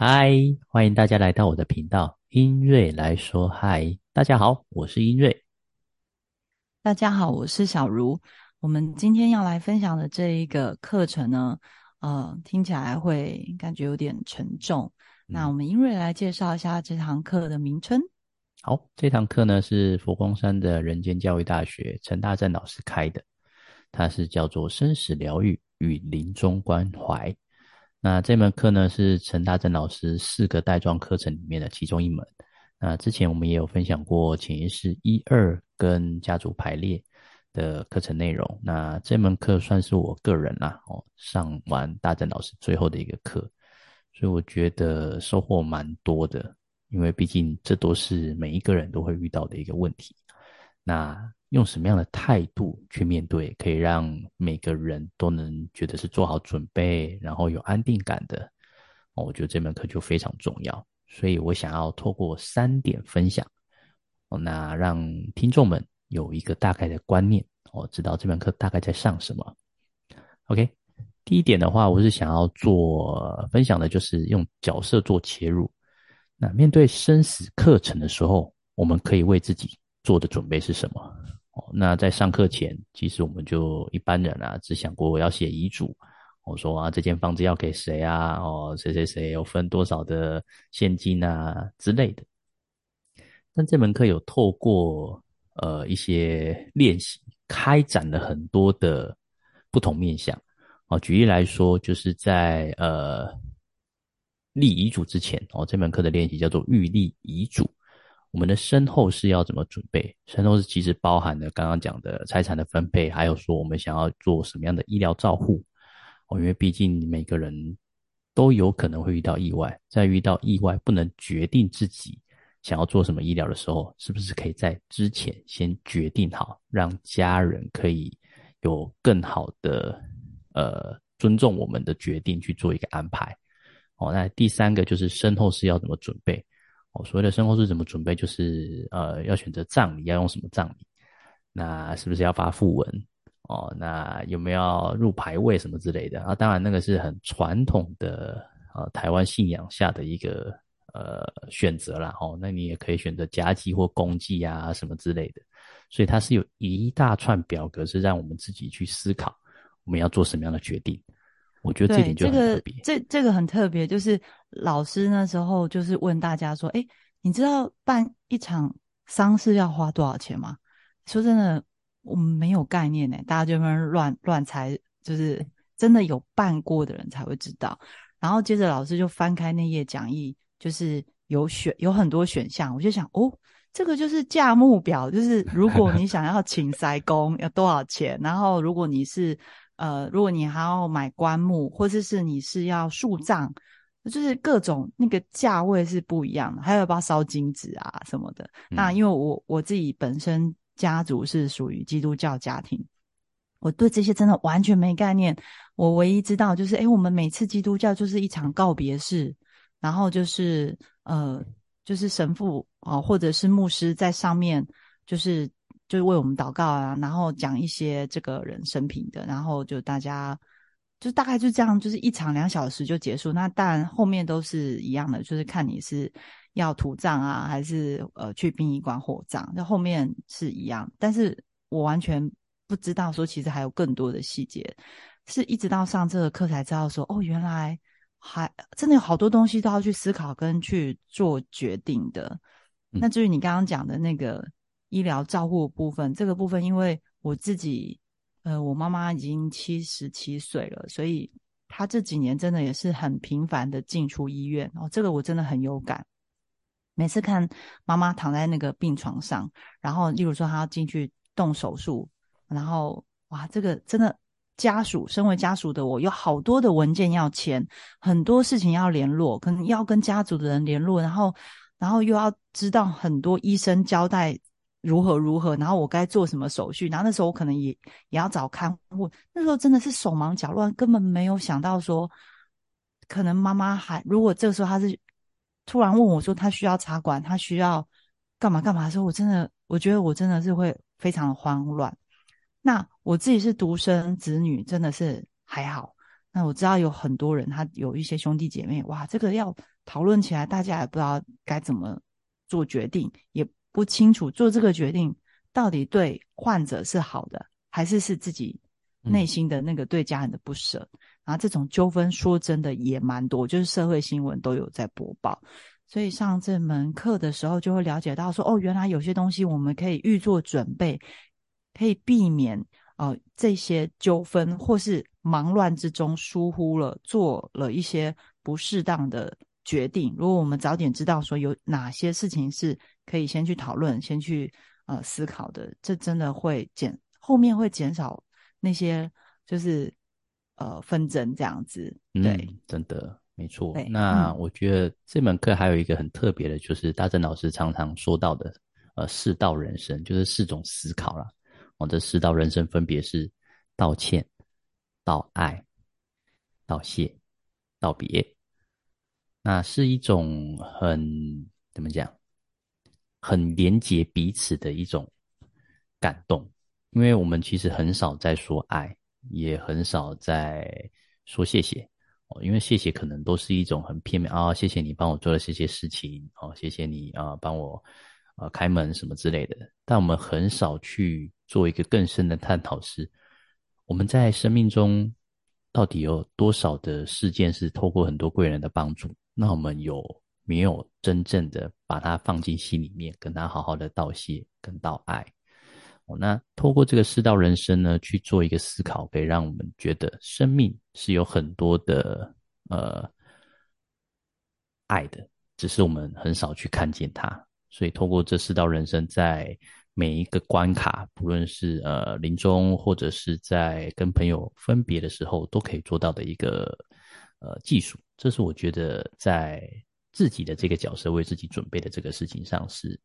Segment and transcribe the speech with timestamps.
[0.00, 0.30] 嗨，
[0.68, 3.98] 欢迎大家来到我的频道，英瑞来说嗨。
[4.12, 5.44] 大家好，我是英瑞。
[6.80, 8.16] 大家好，我是小茹。
[8.60, 11.58] 我们今天要来分享的这一个课程呢，
[11.98, 14.92] 呃，听起来会感觉有点沉重。
[15.26, 18.00] 那我们英瑞来介绍一下这堂课的名称。
[18.62, 23.20] 好，这堂课呢是佛光山的人间教育大学陈大正老师开的，
[23.90, 27.34] 它是叫做生死疗愈与临终关怀。
[28.00, 32.24] 那这门课呢是陈大正老师四个带状课程里面的其中一门。
[32.78, 37.02] 那之前我们也有分享过潜意识一二跟家族排列
[37.52, 38.60] 的课程内容。
[38.62, 43.40] 那这门课算是我个人啦哦上完大正老师最后的一个课，
[44.14, 46.54] 所以我觉得收获蛮多的，
[46.90, 50.14] 因为毕竟这都是每一个人都会遇到的一个问题。
[50.84, 51.16] 那
[51.50, 58.50] 用什么样的态度去面对，可以让每个人都能觉得是做好准备，然后有安定感的。
[59.14, 63.44] 我觉得这门课就非常重要，所以我想要透过三点分享，
[64.28, 65.00] 那让
[65.34, 69.56] 听众们有一个大概的观念我，知道这门课大概在上什么。
[70.46, 70.70] OK，
[71.24, 75.68] 第一点的话，我是想要做分享的，就是用角色做切入。
[76.36, 81.16] 那面对生死课程的时候，我们可以为自己做的准备是什么？
[81.72, 85.96] 那在上课前，其实我们就一般人啊，只想过我要写遗嘱。
[86.44, 88.38] 我说啊，这间房子要给谁啊？
[88.40, 92.22] 哦，谁谁谁有分多少的现金啊之类的。
[93.54, 95.22] 但这门课有透过
[95.56, 99.14] 呃一些练习，开展了很多的
[99.70, 100.40] 不同面向。
[100.86, 103.28] 哦，举例来说，就是在呃
[104.54, 107.68] 立遗嘱之前，哦，这门课的练习叫做预立遗嘱。
[108.30, 110.14] 我们的身后是要怎么准备？
[110.26, 115.64] 身后是其实包含了刚刚讲的财产的分配，还有说我们想要做什么样的医疗照护
[116.28, 116.38] 哦。
[116.38, 117.76] 因为毕竟每个人
[118.34, 122.18] 都有可能会遇到意外，在遇到意外不能决定自己
[122.62, 128.14] 想要做什么医疗的时候，是不是可以在之前先决定好，让家人可以
[128.60, 129.98] 有更好的
[130.52, 133.34] 呃尊重我们的决定去做一个安排
[133.96, 134.12] 哦？
[134.12, 136.44] 那第三个就是身后是要怎么准备？
[136.98, 138.12] 哦，所谓的身后是怎么准备？
[138.14, 140.86] 就是呃，要选择葬礼，要用什么葬礼？
[141.52, 143.06] 那是不是要发讣文？
[143.42, 146.20] 哦，那有没有入牌位什么之类的？
[146.22, 148.44] 啊，当然那个是很传统的
[148.74, 150.52] 呃台湾信仰下的一个
[150.92, 152.14] 呃选择啦。
[152.20, 155.40] 哦，那你也可以选择家祭或公祭啊什么之类的。
[155.90, 159.34] 所以它是有一大串表格，是让我们自己去思考
[159.84, 161.00] 我们要做什么样的决定。
[161.68, 162.74] 我觉得这点就很特别。
[162.82, 164.18] 这这个很特别，就是
[164.48, 166.82] 老师那时候就是问大家说：“哎，
[167.20, 168.74] 你知道办一场
[169.06, 170.56] 丧事要花多少钱吗？”
[171.04, 171.62] 说真的，
[172.02, 175.46] 我们没有概念呢，大家就乱乱乱猜，就是
[175.76, 177.78] 真的有办过的人才会知道。
[178.18, 183.30] 然后接着老师就翻开那页讲义，就是有选有很多选项，我就想哦，
[183.74, 189.38] 这个就是价目表，就是如果你想要请塞工要多少钱，然后如果你是。
[189.78, 193.48] 呃，如果你还要买棺木，或者是你是要树葬，
[194.10, 198.50] 就是各种那个价位是不一样的，还有要不要烧金纸啊什么的。
[198.68, 202.84] 那因为我我自己本身家族是属于基督教家庭，
[203.60, 205.36] 我对这些真的完全没概念。
[205.76, 209.32] 我唯一知道就是，哎，我们每次基督教就是一场告别式，
[209.78, 211.40] 然后就是呃，
[211.84, 214.66] 就是神父啊，或者是牧师在上面，
[215.06, 215.48] 就是。
[215.88, 220.38] 就是为我们祷告啊，然后讲一些这个人生平的，然后就大家
[221.00, 223.32] 就大概就这样，就是一场两小时就结束。
[223.32, 226.12] 那当然后面都是一样的，就是看你是
[226.52, 230.90] 要土葬啊，还是呃去殡仪馆火葬，那后面是一样。
[230.98, 232.30] 但是我完全
[232.66, 234.76] 不知道说，其实还有更多的细节，
[235.26, 237.78] 是一直到上这个课才知道说，哦，原来
[238.18, 242.38] 还真的有好多东西都要去思考跟去做决定的。
[242.90, 244.46] 那至于你刚刚讲的那个。
[244.90, 248.00] 医疗照护部分，这个部分，因为我自己，
[248.42, 251.30] 呃，我妈妈已经七十七岁了，所以
[251.68, 254.70] 她这几年真的也是很频繁的进出医院。
[254.74, 256.04] 哦，这个我真的很有感。
[256.94, 257.46] 每次看
[257.84, 262.08] 妈妈躺在那个病床上，然后例如说她要进去动手术，
[262.48, 264.18] 然后哇，这个真的
[264.56, 267.64] 家属，身为家属的我，有好多的文件要签，
[268.00, 271.34] 很多事情要联络，可能要跟家族的人联络，然后，
[271.78, 274.38] 然后又要知道很多医生交代。
[274.80, 275.56] 如何如何？
[275.56, 276.88] 然后我该做什么手续？
[276.88, 277.70] 然后那时候我可能也
[278.10, 279.10] 也要找看护。
[279.32, 282.10] 那时候真的是手忙脚乱，根本没有想到说，
[283.08, 284.98] 可能妈妈还如果这个时候他是
[285.66, 287.86] 突然问我说他需要插管，他需要
[288.38, 291.96] 干嘛干嘛的时候，我真的我觉得我真的是会非常的慌乱。
[292.62, 295.94] 那我自己是独生子女，真的是还好。
[296.30, 299.54] 那我知道有很多人，他有一些兄弟姐妹，哇，这个要
[299.84, 301.98] 讨论起来，大家也不知道该怎么
[302.46, 305.14] 做决定，也不清楚做这个决定
[305.52, 308.58] 到底对患者是好的，还是是自己
[309.02, 310.88] 内心的那个对家人的不舍。
[311.24, 315.40] 然后这种纠纷，说真的也蛮多，就是社会新闻都有在播报。
[315.86, 320.98] 所以上这门课的时候，就会了解到说，哦，原来有些东西我们可以预做准备，
[321.72, 322.62] 可以避免
[322.96, 330.14] 呃这些纠纷，或是忙乱之中疏忽了，做了一些不适当的决定。
[330.16, 332.78] 如果我们早点知道说有哪些事情是
[333.08, 334.52] 可以先去讨论、先去
[334.86, 338.22] 呃思考的，这真的会减后面会减少
[338.60, 339.10] 那些
[339.46, 339.92] 就是
[340.56, 341.96] 呃纷争这样子。
[342.12, 343.20] 对，真的。
[343.40, 348.52] 没错，那我觉得这门课还有一个很特别的，就是大正老师常常说到的，
[348.96, 351.24] 呃，四道人生，就是四种思考啦。
[351.76, 353.30] 我这四道人生分别是
[353.76, 354.26] 道歉、
[355.04, 355.64] 道爱、
[356.66, 357.16] 道谢、
[357.78, 358.26] 道别。
[359.40, 362.12] 那是一种很怎么讲，
[363.28, 365.06] 很连接彼此的一种
[366.00, 366.50] 感动，
[366.92, 368.96] 因为我们其实很少在说爱，
[369.28, 370.66] 也很少在
[371.26, 371.86] 说谢谢。
[372.28, 377.82] 哦，因为谢谢可能都是一种很片面啊，谢谢你帮我做了这些事情，哦，谢谢你啊，帮我
[378.36, 379.54] 啊开门什么之类的。
[379.84, 383.10] 但我们很少去做一个更深的探讨，是
[383.84, 385.14] 我们在生命中
[385.70, 389.14] 到底有多少的事件是透过很多贵人的帮助？
[389.34, 390.02] 那我们有
[390.48, 395.24] 没有真正的把它放进心里面，跟他好好的道谢，跟道爱？
[396.18, 402.34] 那透过这个世道人生呢，去做一个思考，可以让我们觉得生命是有很多的
[402.70, 403.06] 呃
[404.86, 405.28] 爱的，
[405.58, 407.28] 只是我们很少去看见它。
[407.68, 409.54] 所以透过这世道人生，在
[409.92, 416.74] 每一个关卡，不论是呃临终或者是在跟朋友分别的时候，都可以做到的一个
[417.40, 417.98] 呃技术。
[418.16, 419.70] 这是我觉得在
[420.18, 422.98] 自己的这个角色为自己准备的这个事情上，是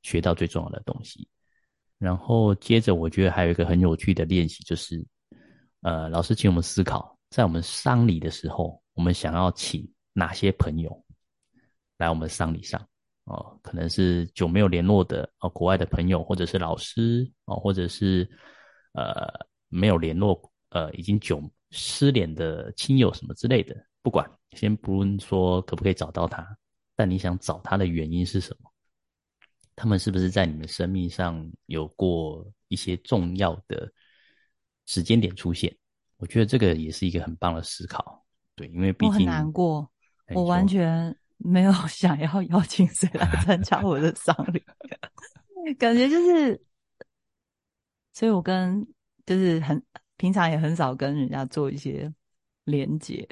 [0.00, 1.28] 学到最重要的东西。
[1.98, 5.04] 然后接着，我觉得还有一个很有趣的练习，就是，
[5.82, 11.04] 呃，老师请我们思考，在我们丧礼的时候，我们想要请哪些朋友
[11.98, 12.80] 来我们丧礼上？
[13.24, 18.26] 哦，可能是久没有联络的哦，国外的朋友，或者是老师哦，或者是
[18.92, 19.30] 呃
[19.68, 26.46] 没有联络，呃，已经久失联的亲友什么之类的，不管，先不论说可不可以找到他，
[26.94, 28.70] 但你想找他的原因是什么？
[29.74, 33.90] 他们是不是在你们生命上有过一些重要的
[34.84, 35.74] 时间点出现？
[36.18, 38.22] 我觉得这个也是一个很棒的思考。
[38.54, 39.90] 对，因为毕竟我很难过，
[40.34, 44.62] 我完全没有想要邀请谁来参加我的丧礼，
[45.80, 46.62] 感觉就是，
[48.12, 48.86] 所以我跟
[49.24, 49.82] 就是很
[50.18, 52.12] 平常也很少跟人家做一些
[52.64, 53.26] 连接。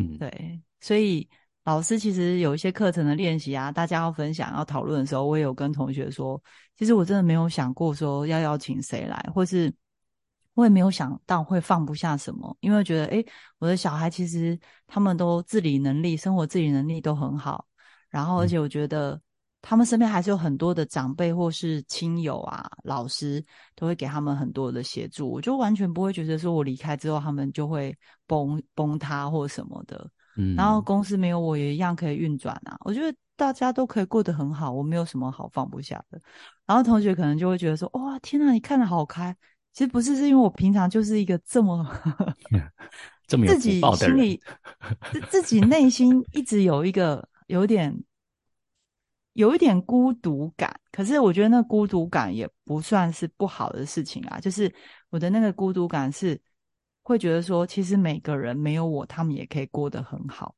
[0.00, 1.28] 嗯，对，所以。
[1.64, 6.42] 老师其实有一些课程的练习啊，大家要分享、要讨论的时候，我也有跟同学说，
[6.74, 9.72] 其实我真的没有想过说要邀请谁来，或是
[10.54, 13.24] 我也没有想到会放不下什么，因为觉得诶，
[13.58, 17.66] 我的小孩其实他们都自理能力、生活自理能力都很好，
[18.08, 19.20] 然后而且我觉得
[19.62, 27.96] 他们身边还是有很多的长辈或是亲友啊、老师都会给他们很多的协助，我就完全不会觉得说我离开之后他们就会
[28.26, 30.10] 崩崩塌或什么的。
[30.36, 36.20] 嗯然后公司没有我也一样可以运转啊，我觉得大家都可以过得很好，我没有什么好放不下的。
[36.66, 39.36] 然后同学可能就会觉得说：“哇，天呐，你看得好开。”
[39.72, 41.84] 其实不是，是因为我平常就是一个这么
[43.26, 44.40] 这么自己心里
[45.12, 47.96] 自自己内心一直有一个有点
[49.32, 50.80] 有一点孤独感。
[50.92, 54.72] 可是我觉得那孤独感也不算是不好的事情啊，就是
[55.08, 56.40] 我的那个孤独感是。
[57.02, 60.54] 会觉得说，其实每个人没有我，他们也可以过得很好。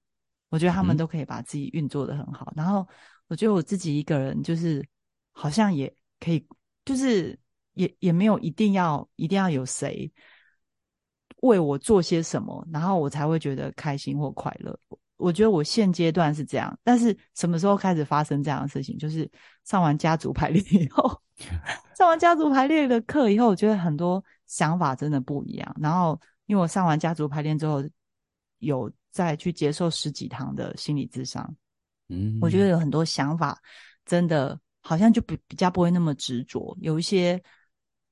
[0.51, 2.53] 我觉得他们都可以把自己运作的很好。
[2.55, 2.87] 然后，
[3.29, 4.87] 我觉得我自己一个人，就是
[5.31, 6.45] 好像也可以，
[6.85, 7.39] 就是
[7.73, 10.13] 也也没有一定要一定要有谁
[11.43, 14.79] 为我做些什么，然后我才会觉得开心或快乐。
[15.23, 18.99] 我觉得我现阶段是这样，但是什么时候开始发生这样的事情？
[18.99, 19.31] 就是
[19.65, 21.21] 上完家族排列以后，
[21.97, 25.77] 上完家族排列的课以后，我觉得很多想法真的不一样。
[25.81, 26.21] 然后。
[26.47, 27.83] 因为我上完家族排列之后，
[28.59, 31.55] 有再去接受十几堂的心理智商，
[32.09, 33.59] 嗯，我觉得有很多想法，
[34.05, 36.77] 真的好像就比比较不会那么执着。
[36.81, 37.41] 有一些，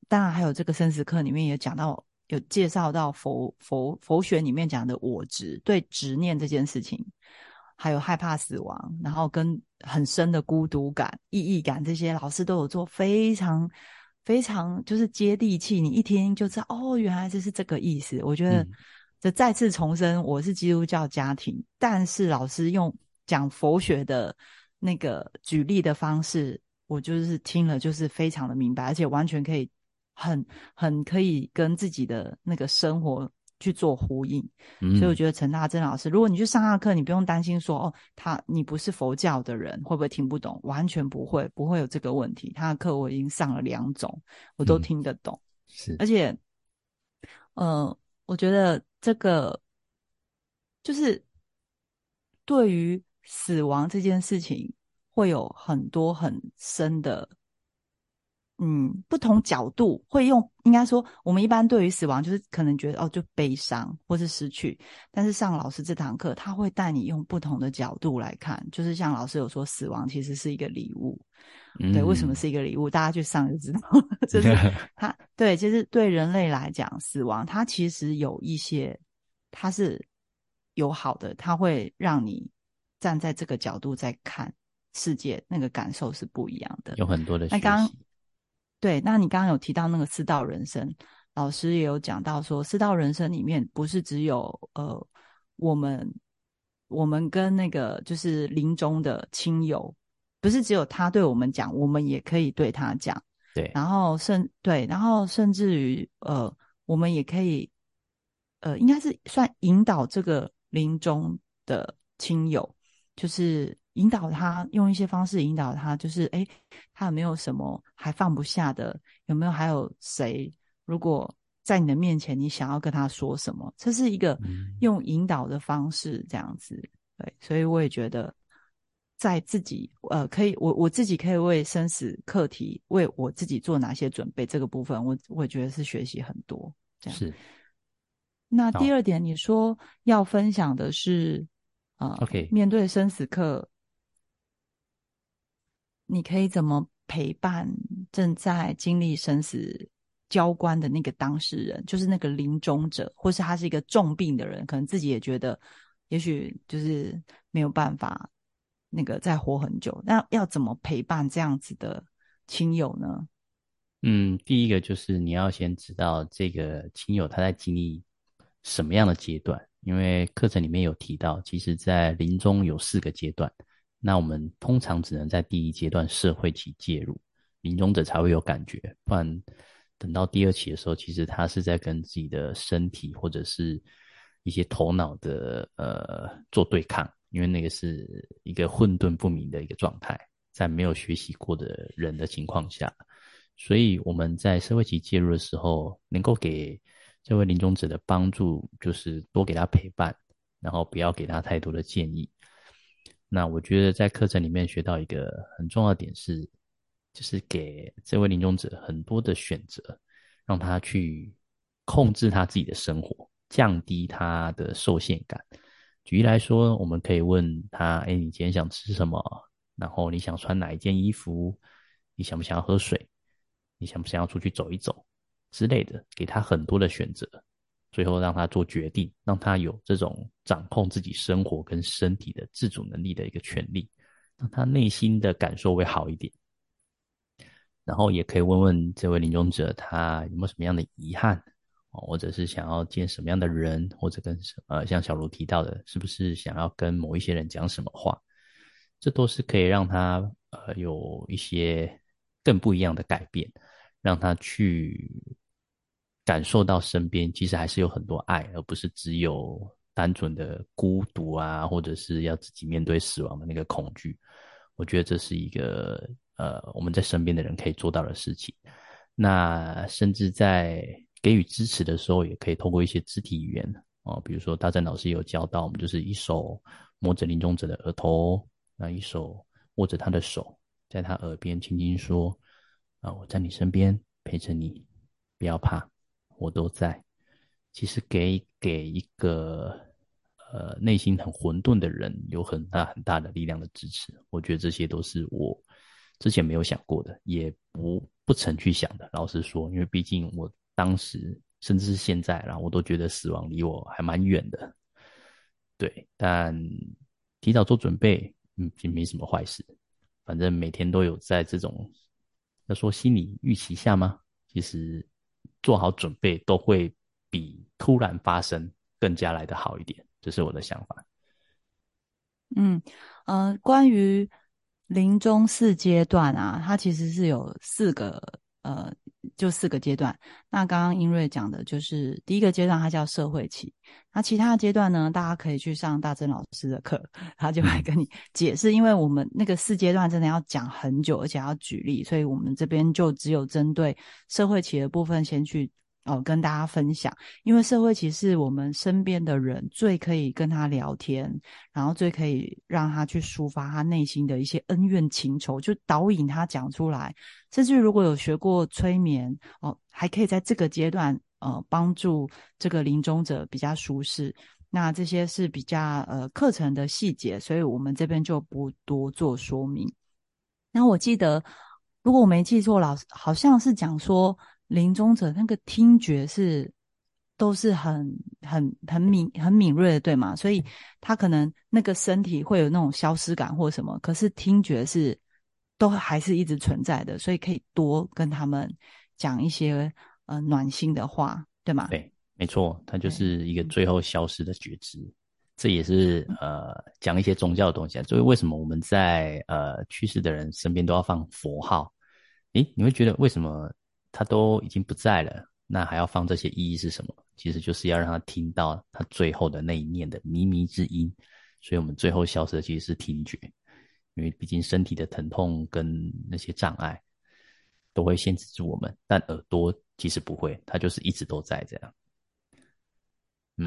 [0.08, 7.04] 当然还有这个生死课里面也讲到，有介绍到佛佛佛学里面讲的我执，对执念这件事情，
[7.76, 13.70] 还有害怕死亡，然后跟很深的孤独感、意义感这些，老师都有做非常。
[14.26, 18.20] 非常就是接地气，你一听就知道哦，原来这是这个意思。
[18.22, 18.64] 我觉得
[19.18, 22.94] 这再次重申，我是基督教家庭，但是老师用
[23.26, 24.36] 讲佛学的
[24.78, 29.68] 那个举例的方式，我就是听了就是非常的明白，而且完全可以
[30.20, 33.30] 很很可以跟自己的那个生活。
[33.62, 34.42] 去做呼应，
[34.96, 40.58] 所以我觉得陈大珍老师，如果你去上他的课，你不用担心说哦，他你不是佛教的人会不会听不懂？
[40.62, 42.50] 完全不会，不会有这个问题。
[42.54, 44.22] 他的课我已经上了两种，
[44.56, 45.38] 我都听得懂。
[45.68, 46.34] 是，而且，
[47.52, 49.60] 呃，我觉得这个
[50.82, 51.22] 就是
[52.46, 54.72] 对于死亡这件事情，
[55.10, 57.28] 会有很多很深的。
[58.62, 64.78] 嗯，不同角度会用，应该说，我们一般对于死亡，就是可能觉得哦，就悲伤或是失去。
[65.10, 71.18] 但是上老师这堂课，他会带你用不同的角度来看，就是像老师有说，死亡其实是一个礼物。
[71.78, 72.90] 对，为什么是一个礼物？
[72.90, 73.80] 大家去上就知道，
[74.28, 74.54] 就是
[74.94, 79.00] 他对，其实对人类来讲，死亡它其实有一些，
[79.50, 79.98] 它是
[80.74, 82.46] 有好的，它会让你
[82.98, 84.52] 站在这个角度在看
[84.92, 86.94] 世界，那个感受是不一样的。
[86.98, 87.90] 有很多的那刚。
[88.80, 90.90] 对，那你刚刚有提到那个四道人生，
[91.34, 95.06] 老师也有讲到说，四道人生里面不是只有呃
[95.56, 96.10] 我们
[96.88, 99.94] 我们跟那个就是临终的亲友，
[100.40, 103.22] 不是只有他对我们讲，我们也可以对他讲。
[103.54, 106.50] 对，然后甚对，然后甚至于呃，
[106.86, 107.70] 我们也可以
[108.60, 112.74] 呃，应该是算引导这个临终的亲友，
[113.14, 113.76] 就是。
[113.94, 116.46] 引导他用一些方式引导他，就是哎，
[116.94, 118.98] 他有没有什么还放不下的？
[119.26, 120.52] 有没有还有谁？
[120.84, 121.32] 如果
[121.62, 123.72] 在你的面前，你想要跟他说什么？
[123.76, 124.38] 这是一个
[124.80, 126.80] 用引导的方式，这样子。
[127.18, 128.34] 对，所以我也觉得，
[129.16, 134.46] 在自己呃，可以我我自己可以为生死课题为我自己做哪些准备？
[134.46, 136.72] 这个部分，我我觉得是学习很多。
[137.00, 137.34] 这样是。
[138.48, 141.46] 那第二点，你说要分享的是
[141.96, 143.68] 啊，OK，面对生死课。
[146.10, 147.68] 你可以怎么陪伴
[148.10, 149.88] 正在经历生死
[150.28, 155.58] 交关的那个当事人，就是那个临终者，或是他是一个重病的人，可能自己也觉得，
[156.08, 158.28] 也许就是没有办法
[158.88, 160.02] 那个再活很久。
[160.04, 162.04] 那要怎么陪伴这样子的
[162.46, 163.28] 亲友呢？
[164.02, 168.02] 嗯，第一个就是你要先知道这个亲友他在经历
[168.62, 173.52] 什么样的阶段，因为课程里面有提到，其实在临终有四个阶段。
[174.00, 177.20] 那我们通常只能在第一阶段社会期介入，
[177.60, 179.42] 临终者才会有感觉，不然
[179.98, 183.80] 等到第二期的时候，其实他是在跟自己的身体或者是
[184.42, 190.18] 一些头脑的呃做对抗，因为那个是一个混沌不明的一个状态，
[190.50, 192.90] 在没有学习过的人的情况下，
[193.58, 196.80] 所以我们在社会期介入的时候，能够给
[197.22, 200.16] 这位临终者的帮助，就是多给他陪伴，
[200.58, 202.26] 然后不要给他太多的建议。
[203.32, 206.40] 那我觉得在课程里面学到一个很重要的点是，
[207.12, 209.80] 就是给这位临终者很多的选择，
[210.44, 211.32] 让他去
[211.84, 215.40] 控制他自己的生活，降低他的受限感。
[216.02, 219.22] 举例来说，我们可以问他：“哎，你今天想吃什么？
[219.76, 221.56] 然后你想穿哪一件衣服？
[222.16, 223.08] 你想不想要喝水？
[223.78, 225.06] 你想不想要出去走一走
[225.52, 227.30] 之类的？”给他很多的选择。
[227.92, 233.90] 最后让他做决定，让他有这种掌控自己生活跟身体的自主能力的一个权利，
[234.36, 236.32] 让他内心的感受会好一点。
[237.84, 241.42] 然后也可以问问这位临终者，他有没有什么样的遗憾，
[241.90, 248.16] 或者是想要见什么样的人，或者跟呃像小卢提到的，是不是想要跟某一些人讲什么话？
[249.00, 250.18] 这都是可以让他
[250.50, 252.00] 呃有一些
[252.44, 253.50] 更不一样的改变，
[254.00, 255.10] 让他去。
[256.30, 264.16] 感受到身边其实还是有很多爱，而不是只有单纯的孤独啊，或者是要自己面对死亡的那个恐惧。
[264.76, 268.54] 我觉得这是一个呃我们在身边的人可以做到的事情。
[269.16, 270.86] 那甚至在
[271.20, 276.62] 给予支持的时候，也可以透过一些肢体语言哦，比如说大战老师有教到我们，就是一手
[277.00, 279.44] 摸着临终者的额头，那一手
[279.74, 280.56] 握着他的手，
[280.88, 282.30] 在他耳边轻轻说
[283.02, 284.86] ：“啊，我在你身边陪着你，
[285.36, 285.84] 不要怕。”
[286.40, 287.04] 我都在，
[287.70, 289.78] 其实给给一个
[290.52, 295.56] 呃内心很混沌的人有很大很大的力量的支持，我觉得这些都是我
[296.18, 299.08] 之前没有想过的，也不不曾去想的。
[299.12, 304.74] 老实说，因为毕竟我当时甚至是现在，然后我都觉得死亡离我还蛮远的。
[305.76, 306.58] 对，但
[307.42, 309.62] 提早做准备，嗯，也没什么坏事。
[310.24, 311.92] 反正每天都有在这种
[312.66, 314.18] 要说心理预期下吗？
[314.48, 315.06] 其实。
[315.62, 316.94] 做好准备都会
[317.28, 320.04] 比突然发生更加来的好一点。
[320.20, 321.04] 这是我的想法。
[322.56, 322.82] 嗯，
[323.26, 324.28] 呃，关于
[324.86, 328.20] 临终四阶段啊，它其实是有四个，
[328.62, 328.92] 呃，
[329.36, 330.16] 就四个阶段。
[330.50, 333.72] 那刚刚英瑞讲的就是第一个阶段，它叫社会期。
[334.12, 337.02] 那其他的阶段呢，大家可以去上大珍老师的课，
[337.36, 338.72] 他就会跟你解释。
[338.72, 343.96] 因为我们那个四阶段真的要讲很久，而且要举例，所以我们这边就只有针对
[344.28, 345.70] 社会期的部分先去。
[346.04, 351.30] 哦，跟大家分享，因为社会其实我们身边的人最可以跟他聊天，
[351.72, 357.14] 然后最可以让他去抒发他内心的一些恩怨情仇，就导引他讲出来。
[357.52, 362.28] 甚至如果有学过催眠，哦，还可以在这个阶段，呃，帮助
[362.58, 364.34] 这个临终者比较舒适。
[364.70, 369.86] 那这些是比较呃课程的细节，所以我们这边就不多做说明。
[370.72, 371.44] 那我记得，
[372.02, 374.36] 如果我没记错，老师好像是讲说。
[374.70, 376.72] 临终者那个听觉是
[377.36, 378.08] 都是很
[378.42, 380.36] 很很敏很敏锐的，对吗？
[380.36, 380.64] 所以
[381.00, 385.18] 他可能那个身体会有那种消失感或什么，可是听觉是
[385.76, 388.72] 都还是一直存在的，所以可以多跟他们
[389.16, 389.92] 讲一些
[390.26, 391.88] 呃暖心的话，对吗？
[391.88, 394.98] 对，没错，它就是一个最后消失的觉知，
[395.56, 398.04] 这也是呃讲一些宗教的东西啊。
[398.04, 401.92] 所以为什么我们在呃去世的人身边都要放佛号？
[402.52, 403.68] 诶，你会觉得为什么？
[404.12, 407.14] 他都已经不在了，那还要放这些意义是什么？
[407.36, 411.12] 其实就是要让他听到他最后的那一念的靡靡之音。
[411.60, 413.38] 所以我们最后消失的其实是听觉，
[414.14, 417.00] 因为毕竟身体的疼痛跟那些障碍
[417.92, 421.94] 都会限制住我们，但耳朵其实不会，它就是一直都在这样。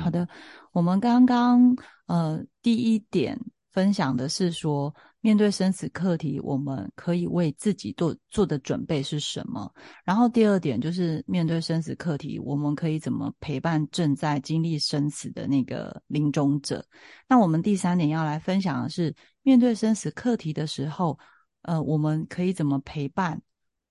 [0.04, 0.28] 好的，
[0.72, 1.76] 我们刚刚
[2.08, 3.40] 呃第一点。
[3.74, 9.74] 分享的是说，面对生死课题，我们可以为自己做做的准备是什么？
[10.06, 16.86] 然后第二点就是面对生死课题，我们可以怎么陪伴正在经历生死的那个临终者？
[17.28, 21.18] 那我们第三点要来分享的是，面对生死课题的时候，
[21.64, 23.42] 呃，我们可以怎么陪伴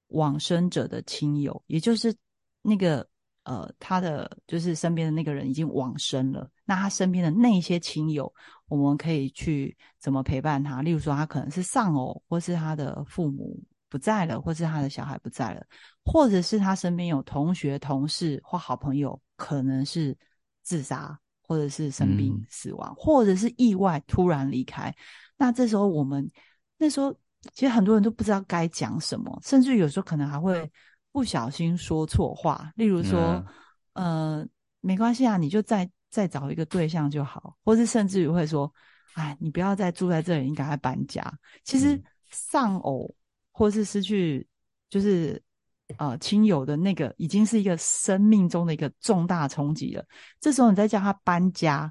[0.09, 1.61] 往生者的亲友？
[1.67, 2.15] 也就是
[2.63, 3.05] 那个
[3.43, 8.33] 呃，他的就是身边的那个人已经往生了，那他身边的那些亲友。
[8.73, 10.81] 我们可以去怎么陪伴他？
[10.81, 15.63] 例如说，他可能是丧偶，或是他的父母不在了，或是他的小孩不在了，
[16.07, 20.17] 或者是他身边有同学、同事或好朋友，可能是
[20.63, 24.91] 自杀，或者是生病死亡，或者是意外突然离开。
[25.37, 26.27] 那这时候，我们
[26.79, 27.13] 那时候
[27.53, 30.73] 其实很多人都不知道该讲什么，甚至有时候可能还会
[31.13, 32.73] 不小心说错话。
[32.77, 33.45] 例如说，
[33.93, 34.47] 呃，
[34.81, 35.91] 没关系啊，你就在。
[36.13, 38.71] 再找一个对象就好，或是甚至于会说
[39.17, 41.25] ：“哎，你不要再住在这里，你赶快搬家。”
[41.65, 41.99] 其实
[42.31, 43.13] 丧偶
[43.51, 44.47] 或是失去，
[44.91, 45.43] 就是
[45.97, 50.05] 呃亲友的那个，已经是一个生命中的一个重大冲击了。
[50.39, 51.91] 这时候你再叫他搬家，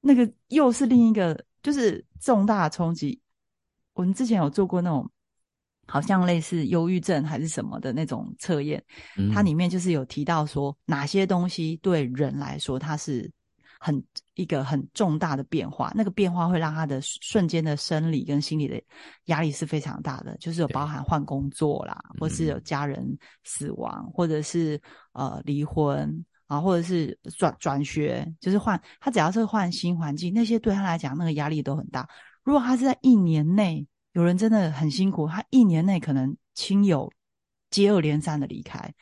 [0.00, 3.22] 那个又是另一个就是重大冲击。
[3.92, 5.08] 我们之前有做过那种
[5.86, 8.82] 好像类似忧郁症还是什么的那种测验，
[9.32, 13.30] 它里面就是有提到说哪些东西对人来说它是。
[13.84, 14.00] 很
[14.34, 18.80] 一个很重大的变化，那个变化会让他的瞬间的生理跟心理的
[19.24, 23.04] 压力是非常大的，就是有包含换工作啦，或是有家人
[23.42, 24.80] 死亡，或者是
[25.14, 32.08] 呃离婚啊，或者是转转学，就是换他只要是换新环境，那些对他来讲那个压力都很大。
[32.44, 37.12] 如果他是在一年内，有人真的很辛苦，他一年内可能亲友
[37.68, 38.94] 接二连三的离开，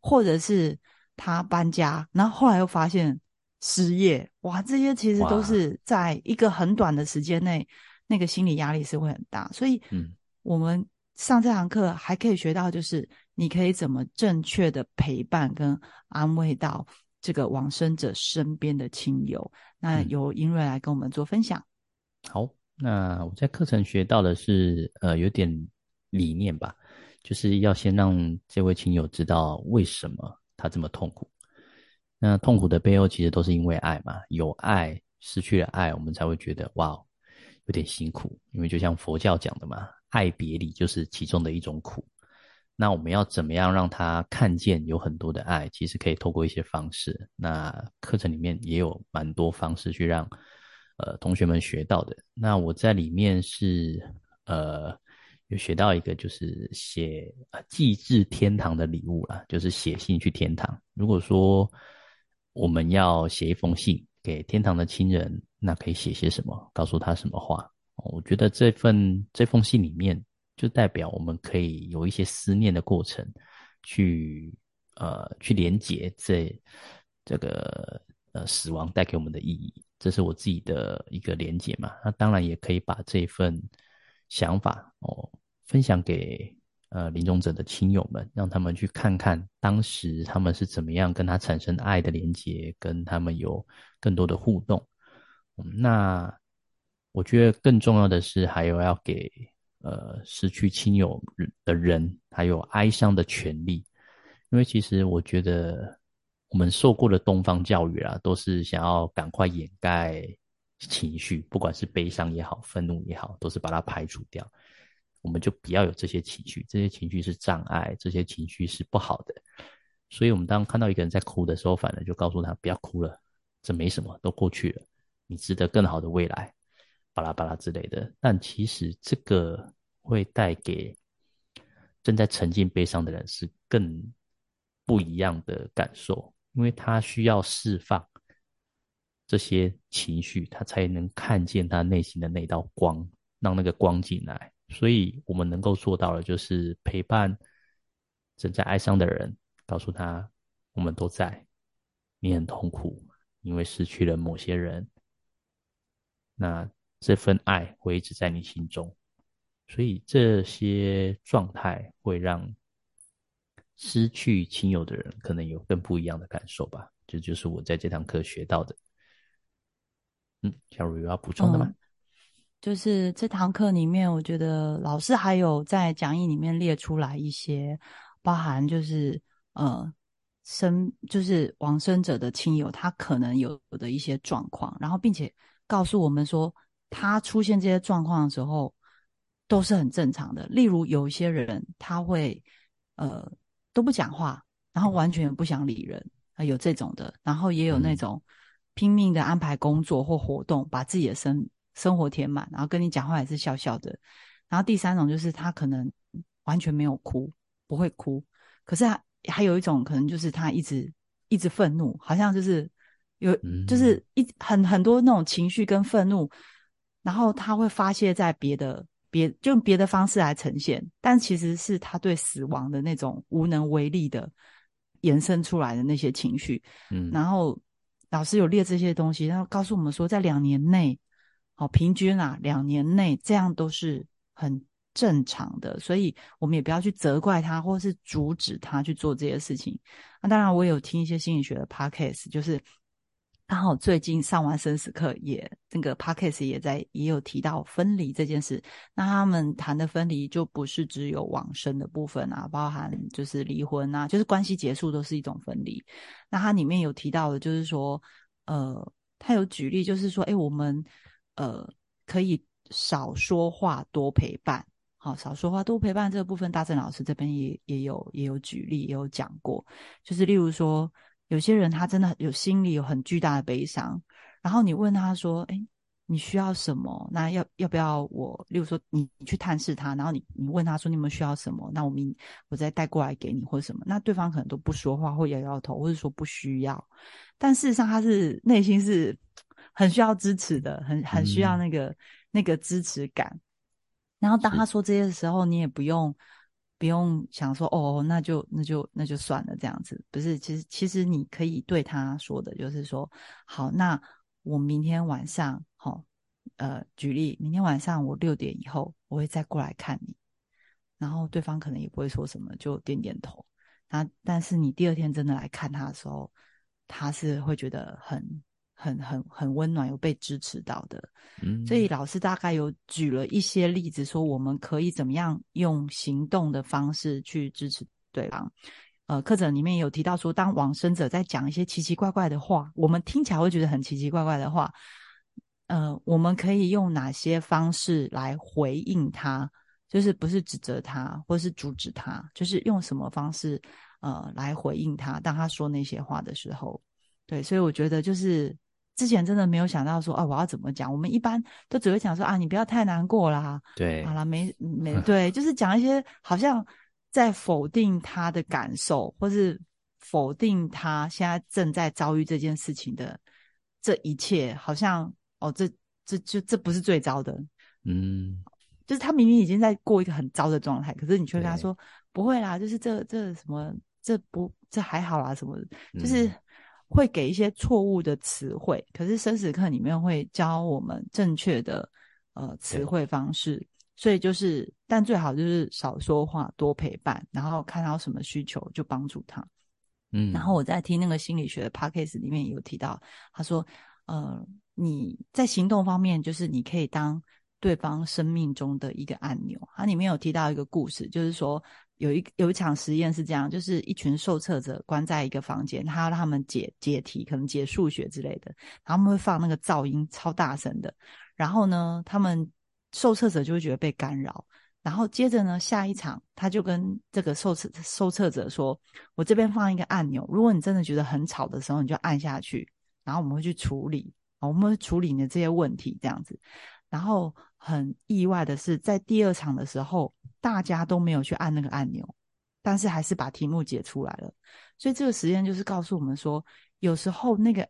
[0.00, 0.78] 或者是
[1.16, 3.20] 他搬家，然后后来又发现。
[3.60, 7.66] 失业哇，这些其实都是在一个很短的时间内，
[8.06, 9.48] 那个心理压力是会很大。
[9.52, 16.86] 所以，嗯，我们上这堂课还可以学到，就是你可以怎么正确的陪伴跟安慰到
[17.20, 19.50] 这个往生者身边的亲友。
[19.80, 21.62] 那由英瑞来跟我们做分享。
[22.28, 25.68] 好，那我在课程学到的是，呃，有点
[26.10, 26.74] 理念吧，
[27.22, 31.28] 就是要先让这位亲友知道为什么他这么痛苦。
[32.18, 36.90] 那痛苦的背后其实都是因为爱嘛，有爱失去了爱，我们才会觉得哇，
[37.66, 38.38] 有点辛苦。
[38.52, 42.04] 因为就像佛教讲的嘛，爱别离就是其中的一种苦。
[42.80, 45.68] 那我们要怎么样让他看见有很多的爱？
[45.70, 47.28] 其实可以透过一些方式。
[47.34, 50.28] 那课程里面也有蛮多方式去让
[50.98, 52.16] 呃同学们学到的。
[52.34, 54.00] 那我在里面是
[54.44, 54.96] 呃
[55.48, 57.34] 有学到一个，就是写
[57.68, 60.80] 寄至天堂的礼物啦，就是写信去天堂。
[60.94, 61.68] 如果说
[62.58, 66.70] 我们要写一封信给天堂的亲人，那可以写些什么？
[66.74, 67.64] 告诉他什么话？
[67.94, 70.20] 我觉得这份这封信里面，
[70.56, 73.24] 就代表我们可以有一些思念的过程，
[73.84, 74.52] 去
[74.96, 76.52] 呃去连接这
[77.24, 79.72] 这个呃死亡带给我们的意义。
[80.00, 81.92] 这是我自己的一个连接嘛。
[82.04, 83.56] 那当然也可以把这份
[84.28, 85.30] 想法哦
[85.64, 86.52] 分享给
[86.90, 93.64] 呃临终者的亲友们，让他们去看看当时他们是怎么样跟他产生爱的连接，跟他们有
[94.00, 94.86] 更多的互动。
[95.74, 96.32] 那
[97.12, 99.30] 我觉得更重要的是，还有要给
[99.82, 101.20] 呃失去亲友
[101.64, 103.84] 的人，还有哀伤的权利，
[104.50, 105.98] 因为其实我觉得
[106.50, 110.24] 我们受过的东方教育啊，都是想要赶快掩盖
[110.78, 114.48] 情绪，不管是悲伤也好，愤怒也好，都是把它排除掉。
[115.20, 119.34] 我们就不要有这些情绪，这些情绪是障碍，这些情绪是不好的。
[120.10, 123.20] 所以，我们当看到一个人在哭的时候，反而就告诉他不要哭了，
[123.62, 124.82] 这没什么，都过去了。
[125.26, 126.54] 你值得更好的未来，
[127.12, 128.10] 巴拉巴拉之类的。
[128.18, 130.96] 但其实这个会带给
[132.02, 134.02] 正在沉浸悲伤的人是更
[134.86, 138.02] 不一样的感受，因为他需要释放
[139.26, 143.06] 这些情绪，他才能看见他内心的那道光，
[143.40, 144.50] 让那个光进来。
[144.68, 147.38] 所以我们能够做到的，就是陪伴
[148.36, 150.30] 正在哀伤的人，告诉他
[150.72, 151.44] 我们都在。
[152.20, 153.00] 你很痛苦，
[153.42, 154.90] 因为失去了某些人。
[156.34, 158.96] 那这份爱会一直在你心中，
[159.68, 162.52] 所以这些状态会让
[163.76, 166.92] 失去亲友的人可能有更不一样的感受吧。
[167.06, 168.74] 这就是我在这堂课学到的。
[170.42, 171.72] 嗯，小茹有要补充的吗？
[172.60, 177.78] 就是这堂课里面，我觉得老师还有在讲义里面列出来一些，
[178.22, 179.20] 包含就是
[179.52, 179.92] 呃
[180.44, 185.32] 生就是往生者的亲友他可能有的一些状况，然后并且。
[185.70, 186.50] 告诉我们说，
[186.88, 188.74] 他出现这些状况的时候
[189.46, 190.46] 都是很正常的。
[190.46, 192.42] 例如，有一些人他会
[192.96, 193.30] 呃
[193.74, 194.42] 都不讲话，
[194.72, 196.02] 然后完全不想理人
[196.36, 197.12] 啊，有这种的。
[197.22, 198.22] 然后也有那种
[198.72, 201.46] 拼命的安排工作或活动，把自己的生
[201.78, 203.98] 生活填满，然后跟你讲话也是笑笑的。
[204.50, 205.90] 然后第三种就是他可能
[206.44, 207.32] 完全没有哭，
[207.66, 208.22] 不会哭，
[208.64, 210.92] 可是还还有一种可能就是他一直
[211.28, 212.70] 一直愤怒，好像就是。
[213.20, 213.36] 有，
[213.66, 216.30] 就是一很很多那种情绪跟愤怒，
[217.02, 224.30] 然后他会发泄在别的别，就用别的方式来呈现，但其实是他对死亡的那种无能为力的
[225.00, 226.62] 延伸出来的那些情绪。
[226.92, 227.58] 嗯，然后
[228.10, 230.96] 老师有列这些东西，然后告诉我们说，在两年内，
[231.58, 239.78] 好平均啊，两年内这样都是很正常的，所以我们也不要去责怪他，或是阻止他去做这些事情。
[240.22, 242.58] 那当然，我有听一些心理学的 podcast，就是。
[243.50, 248.62] 刚好最近上完生死课，也那个 podcast 也在也有提到分离这件事。
[248.94, 255.82] 那他们谈的分离就不是只有往生的部分啊，包含就是离婚啊，就是关系结束都是一种分离。
[256.28, 257.98] 那它里面有提到的，就是说，
[258.44, 260.84] 呃，他有举例，就是说，哎，我们
[261.38, 261.68] 呃
[262.06, 264.64] 可以少说话，多陪伴。
[264.96, 269.64] 好，少说话，多陪伴这个部分，大正老师这边也也有也有举例，也有讲过，
[270.04, 270.92] 就是例如说。
[271.28, 274.00] 有些人他真的有心里有很巨大的悲伤，
[274.40, 275.66] 然后你问他说：“哎，
[276.06, 277.06] 你需要什么？
[277.12, 278.46] 那要要不要我？
[278.48, 281.70] 例如说你你去探视他，然后你你问他说你们需要什么？
[281.74, 282.16] 那我明
[282.48, 283.82] 我再带过来给你或者什么？
[283.84, 286.82] 那对方可能都不说话，或摇摇头，或者说不需要。
[287.36, 289.14] 但事实上他是内心是
[289.78, 291.96] 很需要支持的，很很需要那个
[292.32, 293.40] 那个支持感。
[294.18, 296.14] 然后当他说这些的时候，你也不用。”
[296.80, 300.38] 不用想说哦，那就那就那就算了，这样子不是？
[300.38, 303.10] 其实其实你可以对他说的，就是说，
[303.44, 304.00] 好，那
[304.44, 306.04] 我明天晚上，好，
[306.54, 310.14] 呃，举例，明天晚上我六点以后我会再过来看你，
[310.98, 313.44] 然后对方可能也不会说什么，就点点头。
[313.88, 316.30] 那但是你第二天真的来看他的时候，
[316.86, 318.40] 他是会觉得很。
[318.80, 321.02] 很很很温暖，有被支持到的，
[321.42, 328.50] 嗯，所以老师大概有举了一些例子，说我们可以怎么样用行动的方式去支持对方。
[329.08, 334.72] 呃，课程里面有提到说，当往生者在讲一些奇奇怪怪的话，我们听起来会觉得很奇奇怪怪的话，
[335.66, 339.50] 呃，我们可以用哪些方式来回应他？
[339.88, 343.60] 就是不是指责他，或是阻止他，就是用什么方式
[344.02, 345.18] 呃来回应他？
[345.18, 346.80] 当他说那些话的时候，
[347.26, 348.56] 对，所以我觉得就是。
[348.98, 350.92] 之前真的没有想到说，啊，我要怎么讲？
[350.92, 353.62] 我们一般都只会讲说，啊，你不要太难过啦。
[353.76, 356.66] 对，好了，没没对，就是讲一些好像
[357.12, 359.56] 在否定他的感受，或是
[360.00, 363.16] 否定他现在正在遭遇这件事情的
[363.80, 365.70] 这一切，好像哦，这
[366.04, 367.32] 这就这不是最糟的，
[367.84, 368.42] 嗯，
[368.84, 371.78] 就是他明明已经在过一个很糟的状态，可是你却跟他说
[372.12, 375.56] 不会啦，就是这这什么这不这还好啦，什么
[375.94, 376.28] 就是。
[376.88, 381.88] 会给一些错误的词汇，可是生死课里面会教我们正确的
[382.32, 389.46] 呃词汇方式，所以就是但最好就是少说话，多陪伴，然后看到什么需求就帮助他。
[390.12, 392.98] 嗯，然后我在听那个心理学的 podcast 里面有提到，
[393.32, 393.64] 他说，
[394.06, 394.42] 呃，
[394.74, 397.22] 你在行动方面，就是你可以当
[397.60, 399.60] 对方生命中的一个按钮。
[399.76, 401.62] 它里面有提到一个故事，就是说
[401.98, 408.52] 有一有一场实验是这样，就是一群受测者关在一个房间，他要让他们解解题，可能解数学之类的，
[408.84, 410.92] 然后他们会放那个噪音超大声的，
[411.36, 412.50] 然后呢，他们
[412.92, 414.44] 受测者就会觉得被干扰。
[414.80, 418.80] 然后接着呢，下一场他就跟这个受测受测者说
[419.16, 422.66] ：“我这边放一个按钮，如果你真的觉得很吵的时候，你就按下去，
[423.04, 426.38] 然后我们会去处理，我们会处理你的这些问题，这样子。”
[426.88, 432.14] 然后很意外的是，在第二场的时候，大家都没有去按那个按钮，
[432.62, 434.32] 但是还是把题目解出来了。
[434.78, 436.44] 所以这个实验就是告诉我们说，
[436.78, 437.68] 有时候那个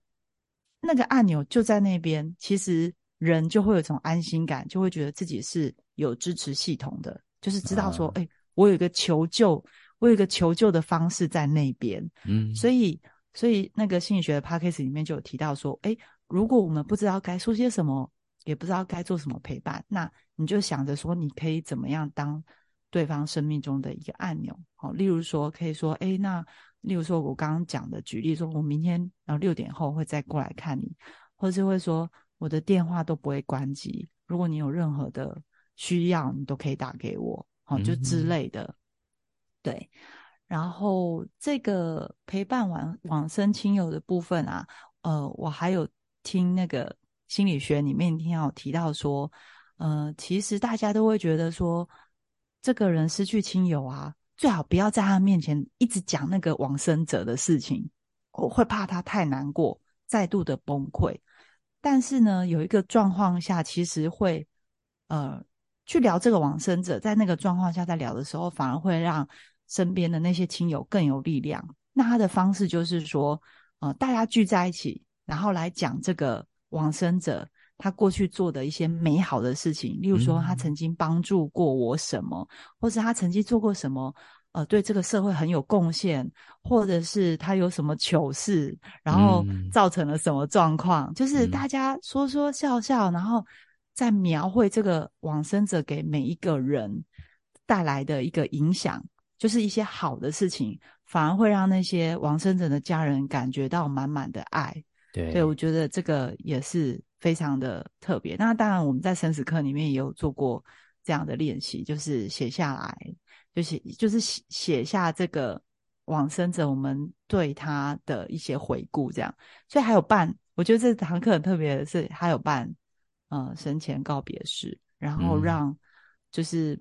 [0.81, 5.75] 那个按钮就在那边，其实人就会有一种安心感，就会觉得自己是。
[5.99, 9.61] 有支持系统的，就是知道说，哎，我有一个求救，
[9.99, 12.01] 我有一个求救的方式在那边。
[12.25, 13.03] 嗯，所以，
[13.35, 15.97] 所以那个心理学的 p a c k a g e 里面就有提到说，哎，
[16.29, 18.09] 如果我们不知道该说些什么，
[18.49, 22.43] 也不知道该做什么陪伴，那你就想着说，你可以怎么样当
[22.91, 24.59] 对方生命中的一个按钮。
[24.75, 26.43] 好，例如说，可以说，哎，那
[26.81, 30.91] 例如说我刚刚讲的举例说，我明天然后六点后会再过来看你，
[31.37, 35.43] 或是会说我的电话都不会关机，如果你有任何的。
[35.81, 38.75] 需要你都可以打给我，好，就之类的，
[39.63, 39.89] 对。
[40.49, 44.67] 然后这个陪伴往往生亲友的部分啊，
[45.03, 45.89] 呃，我还有
[46.25, 46.97] 听那个
[47.29, 49.31] 心理学里面听到提到说，
[49.77, 51.89] 呃，其实大家都会觉得说，
[52.61, 57.89] 这个人失去亲友啊，最好不要在他面前一直讲那个往生者的事情，
[58.33, 61.17] 我会怕他太难过，再度的崩溃。
[61.81, 64.47] 但是呢，有一个状况下，其实会，
[65.07, 65.43] 呃。
[65.91, 69.27] 去聊这个往生者，在那个状况下在聊的时候，反而会让
[69.69, 71.67] 身边的那些亲友更有力量。
[71.95, 73.41] 那他的方式就是说，
[73.79, 82.49] 呃，大家聚在一起，然后来讲这个往生者他过去做的一些美好的事情，例如说他曾经帮助过我什么，
[82.81, 84.15] 或是他曾经做过什么，
[84.53, 86.31] 呃，对这个社会很有贡献，
[86.63, 93.45] 或者是他有什么糗事，然后造成了什么状况，就是大家说说笑笑，然后。
[93.95, 97.05] 在描绘这个往生者给每一个人
[97.67, 99.05] 带来的一个影响，
[99.37, 104.85] 就是一些好的事情，反而会让那些往生者的家人感觉到满满的爱。
[105.19, 108.37] 对，对我觉得这个也是非常的特别。
[108.37, 110.65] 那当然，我们在生死课里面也有做过
[111.03, 112.97] 这样的练习，就是写下来，
[113.55, 115.61] 就写就是写写下这个
[116.05, 119.35] 往生者我们对他的一些回顾，这样。
[119.69, 122.73] 所以还有办，我觉得这堂课很特别的是，还有办。
[123.31, 125.77] 呃，生前告别式，然后让
[126.31, 126.81] 就是，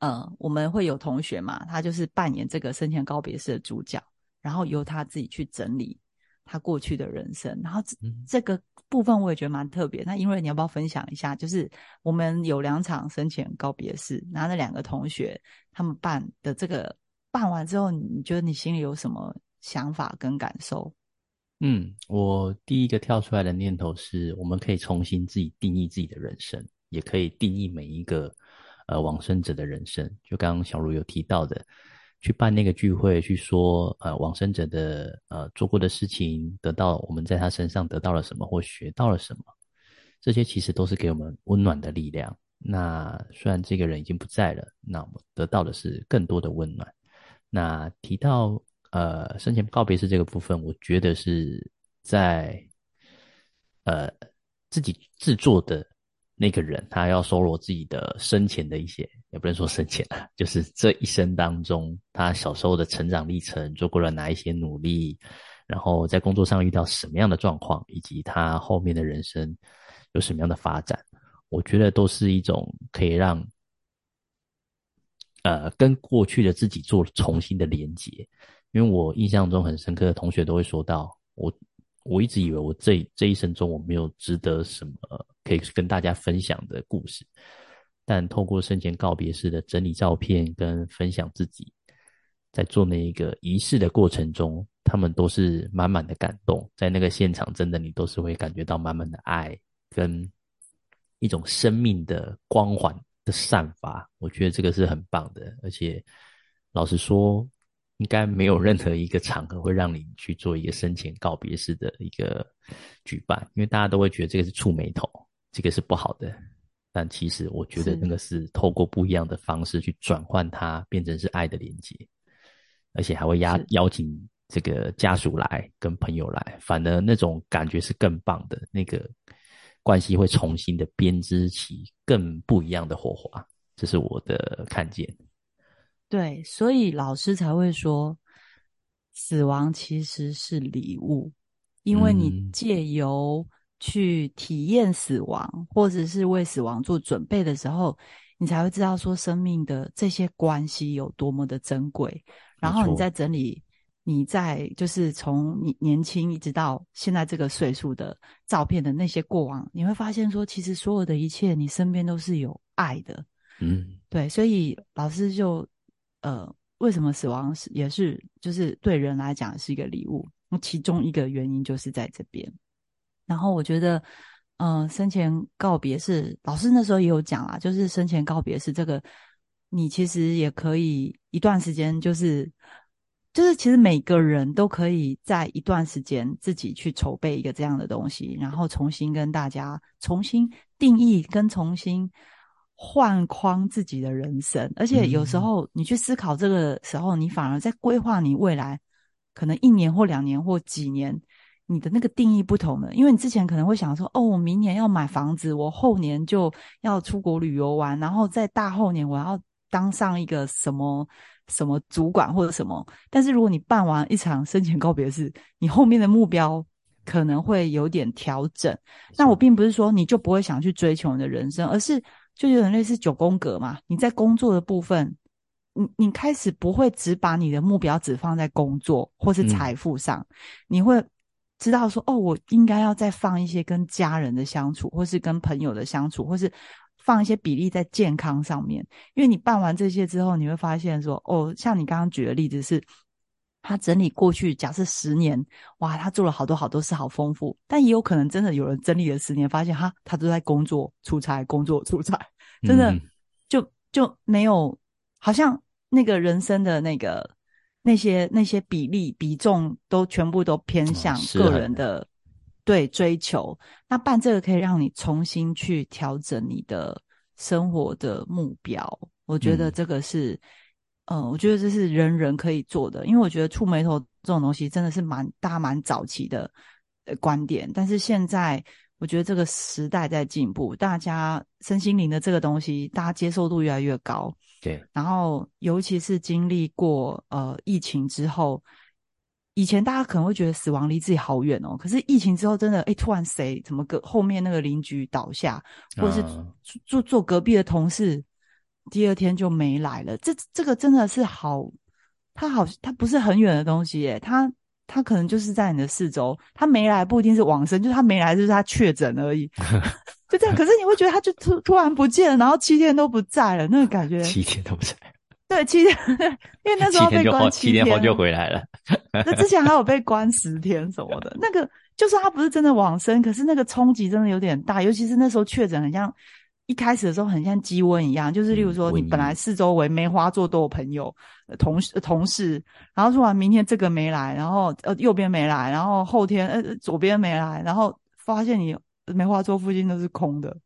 [0.00, 4.02] 呃，我们会有同学嘛，他就是扮演这个生前告别式的主角，
[4.42, 6.00] 然后由他自己去整理
[6.46, 7.94] 他过去的人生，然后这
[8.26, 10.02] 这个部分我也觉得蛮特别。
[10.04, 11.36] 那因为你要不要分享一下？
[11.36, 11.70] 就是
[12.02, 15.38] 我们有两场生前告别式，然后那两个同学
[15.72, 16.96] 他们办的这个
[17.30, 20.94] 办完之后，你觉得你心里有什么想法跟感受？
[21.60, 28.32] 嗯，我第一个跳出来的念头是，我们可以重新自己定义自己的人生，也可以定义每一个
[28.86, 30.08] 呃往生者的人生。
[30.22, 31.66] 就刚刚小茹有提到的，
[32.26, 39.44] 去办那个聚会，去说呃往生者的呃做过的事情，得到我们在他身上得到了什么或学到了什么，
[40.20, 42.36] 这些其实都是给我们温暖的力量。
[42.58, 46.92] 那虽然这个人已经不在了，那我们得到的是更多的温暖。
[47.48, 48.60] 那提到。
[48.92, 51.70] 呃，生前告别式这个部分，我觉得是
[52.02, 52.64] 在
[53.82, 54.10] 呃
[54.70, 55.86] 自己制作的
[56.38, 65.18] 那个人，他要收罗自己的生前的一些，也不能说生前啊， 就是这一生当中，他小时候的成长历程，做过了哪一些努力，
[65.66, 69.56] 然后在工作上遇到什么样的状况，以及他后面的人生
[70.12, 71.02] 有什么样的发展，
[71.48, 73.42] 我觉得都是一种可以让
[75.42, 78.28] 呃跟过去的自己做重新的连接。
[78.72, 81.50] 因为我印象中很深刻的同学都会说到，我
[82.08, 84.92] 我一直以为我这这一生中我没有值得什么
[85.44, 87.26] 可以跟大家分享的故事，
[88.04, 91.72] 但透过生前告别式的整理照片跟分享自己
[92.52, 99.58] 在做那一个仪式的过程中，他们都是满满的感动，在那个现场真的你都是会感觉到满满的爱
[99.90, 100.30] 跟
[101.18, 106.02] 一种生命的光环的散发，我觉得这个是很棒的，而且
[106.72, 107.46] 老实说。
[107.98, 112.46] 应该没有任何一个场合会让你去做一个生前告别式的一个
[113.04, 115.08] 举办，因为大家都会觉得这个是触眉头，
[115.52, 116.34] 这个是不好的。
[116.92, 121.94] 但其实我觉得那个是透过不一样的方式去转换它，变成是爱的连接，
[122.94, 129.06] 而且还会邀邀请这个家属来跟朋友来，反而那种感觉是更棒的，那个
[129.82, 135.06] 关系会重新的编织起更不一样的火花，这是我的看见。
[136.08, 138.16] 对，所以老师才会说，
[139.12, 141.32] 死亡其实是礼物，
[141.82, 143.46] 因为你借由。
[143.78, 147.96] 去体验死亡，或者是为死亡做准备的时候，
[148.38, 152.24] 你才会知道说生命的这些关系有多么的珍贵。
[152.58, 153.62] 然后你再整理，
[154.02, 158.16] 你在就是从你年轻一直到现在这个岁数的
[158.46, 163.22] 照片的那些过往，你会发现说，其实所有的一切，你身边都是有爱的。
[163.60, 165.68] 嗯，对，所以老师就
[166.26, 170.26] 呃，为什么死亡是也是就是对人来讲是一个礼物？
[170.48, 172.52] 那其中一个原因就是在这边。
[173.26, 174.02] 然后我觉得，
[174.56, 179.00] 嗯，生前告别是老师那时候也有讲啊，就是生前告别是这个，
[179.68, 182.50] 你其实也可以一段时间，就是
[183.32, 192.10] 就是其实每个人都可以在一段时间自己去筹备一个这样的东西，然后重新跟大家重新定义跟重新
[192.76, 194.70] 换框自己的人生。
[194.76, 198.78] 而且有时候你去思考这个时候，你反而在规划你未来
[199.34, 201.20] 可能一年或两年或几年。
[201.68, 206.48] 你的那个定义不同了，因为你之前可能会想说，哦，我明年要买房子，我后年就
[206.82, 209.36] 要出国旅游玩，然后在大后年我要
[209.68, 211.04] 当上一个什么
[211.48, 212.86] 什么主管或者什么。
[213.10, 216.64] 但是如果你办完一场生前告别式，你后面的目标
[217.04, 218.72] 可能会有点调整。
[219.18, 222.00] 那我并不是说你就不会想去追求你的人生，而是
[222.36, 223.78] 就有点类似九宫格嘛。
[223.88, 225.16] 你在工作的部分，
[225.74, 230.24] 你你开始不会只把你的目标只放在工作或是财富上，
[230.68, 231.04] 你会。
[231.58, 236.52] 知道说哦，我应该要再放一些跟家人的相处，或是跟朋友的相处，或是
[236.98, 238.86] 放一些比例在健康上面。
[239.14, 242.78] 因为你办完这些之后，你会发现说哦，像你刚刚举的例子是，
[243.66, 245.44] 他整理过去假设十年，
[245.78, 247.56] 哇，他做了好多好多事，好丰富。
[247.66, 252.18] 但也有可能真的有人整理了十年，发现哈，他都在工作出差，工作出差，
[252.62, 252.94] 真的
[253.48, 254.78] 就就没有，
[255.18, 257.28] 好像那个人生的那个。
[257.88, 262.04] 那些那些比例比重都全部都偏向个人的
[262.64, 267.00] 对追求，那办这个可以让你重新去调整你的
[267.36, 268.84] 生活的目标。
[269.24, 270.40] 我觉得这个是，嗯，
[271.06, 276.50] 我觉得这是人人可以做的，因为我觉得触眉头这种东西真的是蛮大蛮早期的
[277.04, 278.62] 呃观点，但是现在。
[278.98, 284.34] 我觉得这个时代在进步，大家身心灵的这个东西，大家接受度越来越高。
[284.62, 288.64] 对，然后尤其是经历过呃疫情之后，
[289.52, 295.62] 以前大家可能会觉得死亡离自己好远哦，可是疫情之后，真的哎，突然谁怎么隔后面那个邻居倒下，
[295.98, 296.24] 或者是
[296.86, 298.24] 坐坐隔壁的同事，
[298.90, 300.16] 第二天就没来了。
[300.18, 301.68] 这这个真的是好，
[302.34, 304.52] 他好，他不是很远的东西耶，他。
[304.88, 309.50] 他可能就是在你的四周，他没来不一定是往生，就是他没来就是他确诊而已，
[310.30, 310.54] 就这样。
[310.54, 314.22] 可是你会觉得他就突突然不见了，然后七天都不在了，那个感觉。
[314.22, 314.94] 七天都不在。
[315.48, 315.92] 对，七天，
[316.62, 318.62] 因为那时候被关七天后就回来了。
[319.12, 326.14] 那之前还有被关十天什么的， 那个就是他不是真的往生，可是那个冲击真的有点大，尤其是那时候确诊，很像。
[326.66, 331.14] 一开始的时候很像鸡瘟一样，就是例如说你本来四周围梅花座都有朋友、
[331.58, 332.60] 同事、同事，
[332.92, 338.76] 然后突然明天这个没来，然后呃右边没来，然后后天呃左边没来，然后发现你
[339.06, 340.56] 梅花座附近都是空的。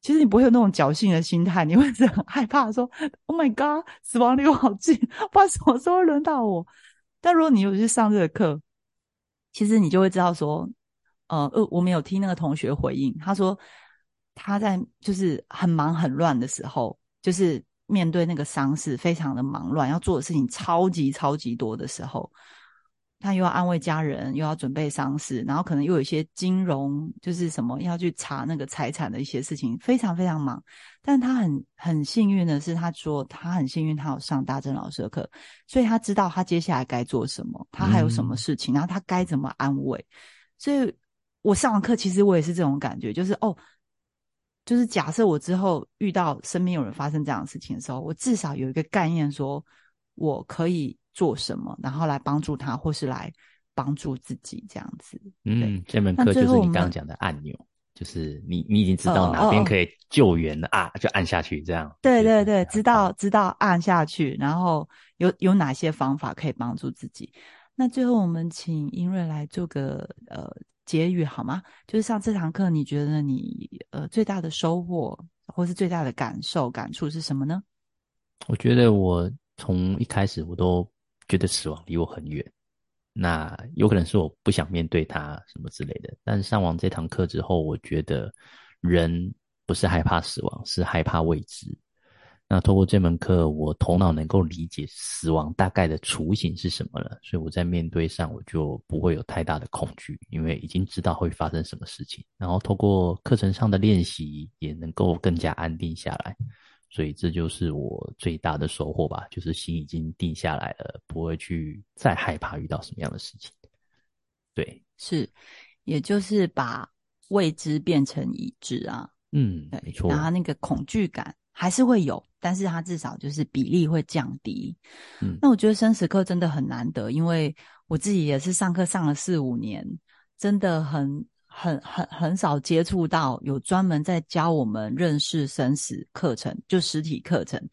[0.00, 2.90] 其实你不会有那种侥幸的心态，你会是很害怕说
[3.26, 6.66] ：“Oh my god，死亡离我好近，不知道什么时候轮到我。”
[7.20, 8.58] 但如果你有去上这个课，
[9.52, 10.66] 其实你就会知道说，
[11.28, 13.58] 呃呃，我们有听那个同学回应，他说。
[14.34, 22.30] 他在就是很忙很乱的时候，就是面对那个丧事，非常的忙乱，要做的事情超级超级多的时候，
[23.20, 30.62] 他又要安慰家人，又要准备丧事，然后可能又有一些金融，就是什么要去查那个财产的一些事情，非常非常忙。
[31.02, 35.30] 但他很很幸运的是，他说他很幸运，他有上大正老师的课，
[35.66, 40.04] 所以他知道他接下来该做什么，他还有什么事情，然后他该怎么安慰。
[40.58, 40.92] 所以
[41.42, 43.56] 我上完课，其实我也是这种感觉，就是哦。
[44.64, 49.64] 就是假设我之后遇到身边有人发生这样的事情的时候，我至少有一个概念，说
[50.14, 53.32] 我可以做什么，然后来帮助他，或是来
[53.74, 55.20] 帮助自己这样子。
[55.44, 57.54] 嗯，这门课就是你刚刚讲的按钮。
[57.94, 61.96] 就是你你已经知道哪边可以救援了啊，就按下去这样。
[62.02, 64.88] 对对对，知道知道按下去，然后
[65.18, 67.32] 有有哪些方法可以帮助自己。
[67.76, 70.50] 那最后我们请英瑞来做个呃
[70.84, 71.62] 结语好吗？
[71.86, 77.62] 就是上这堂课，你觉得你呃最大的收获或是最大的感受感触是什么呢？
[78.48, 80.86] 我觉得我从一开始我都
[81.28, 82.44] 觉得死亡离我很远。
[83.16, 88.32] 那有可能是我不想面对它什么之类的，但是上完这堂课之后，我觉得
[88.80, 89.32] 人
[89.66, 91.66] 不是害怕死亡，是害怕未知。
[92.46, 102.24] 那通过这门课，我头脑能够理解死亡大概的雏形是什么了，所以我在面对上我就不会有太大的恐惧，因为已经知道会发生什么事情。
[102.36, 106.36] 然后通过课程上的练习，也能够更加安定下来。
[106.90, 113.50] 所以这就是我最大的收获吧，就是心已经定下来了，不会去再害怕遇到什么样的事情。
[114.54, 115.28] 对，是，
[115.82, 116.88] 也就是把
[117.30, 119.08] 未知变成已知啊。
[119.32, 120.08] 嗯，没错。
[120.08, 124.76] 然后那个恐惧感还是会有，但是它至少就是比例会降低。
[125.22, 129.82] 嗯，那我觉得生死课真的很难得，因为我自己也是上课上了四五年，
[130.36, 131.24] 真的很。
[131.56, 137.64] 很很很少接触到有专门在教我们认识生死课程，就实体课程。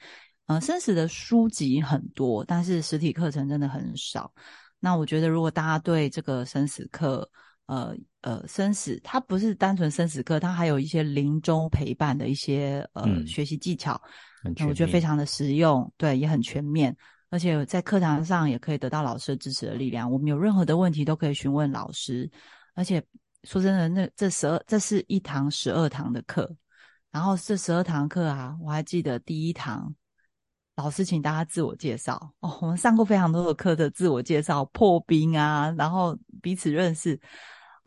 [0.46, 4.32] 呃，生死的书籍很多，但是实体课程真的很少。
[4.80, 7.28] 那我觉得，如果大家对这个生死课，
[7.66, 14.02] 呃呃，生死它不是单纯生死课，它还有一些临终陪伴的一些呃学习技巧，
[14.58, 16.96] 那我觉得非常的实用，对，也很全面，
[17.30, 20.12] 而且在课堂上也可以得到老师支持的力量。
[20.12, 22.30] 我们有任何的问题都可以询问老师，
[22.76, 23.04] 而且。
[23.46, 26.48] 说真的，那这十二这是一堂十二堂的课，
[27.10, 29.92] 然后这十二堂课啊，我还记得第一堂
[30.76, 37.20] 老师请大家自我介绍哦，我们上过非常多的课的自我介绍破冰啊，然后彼此认识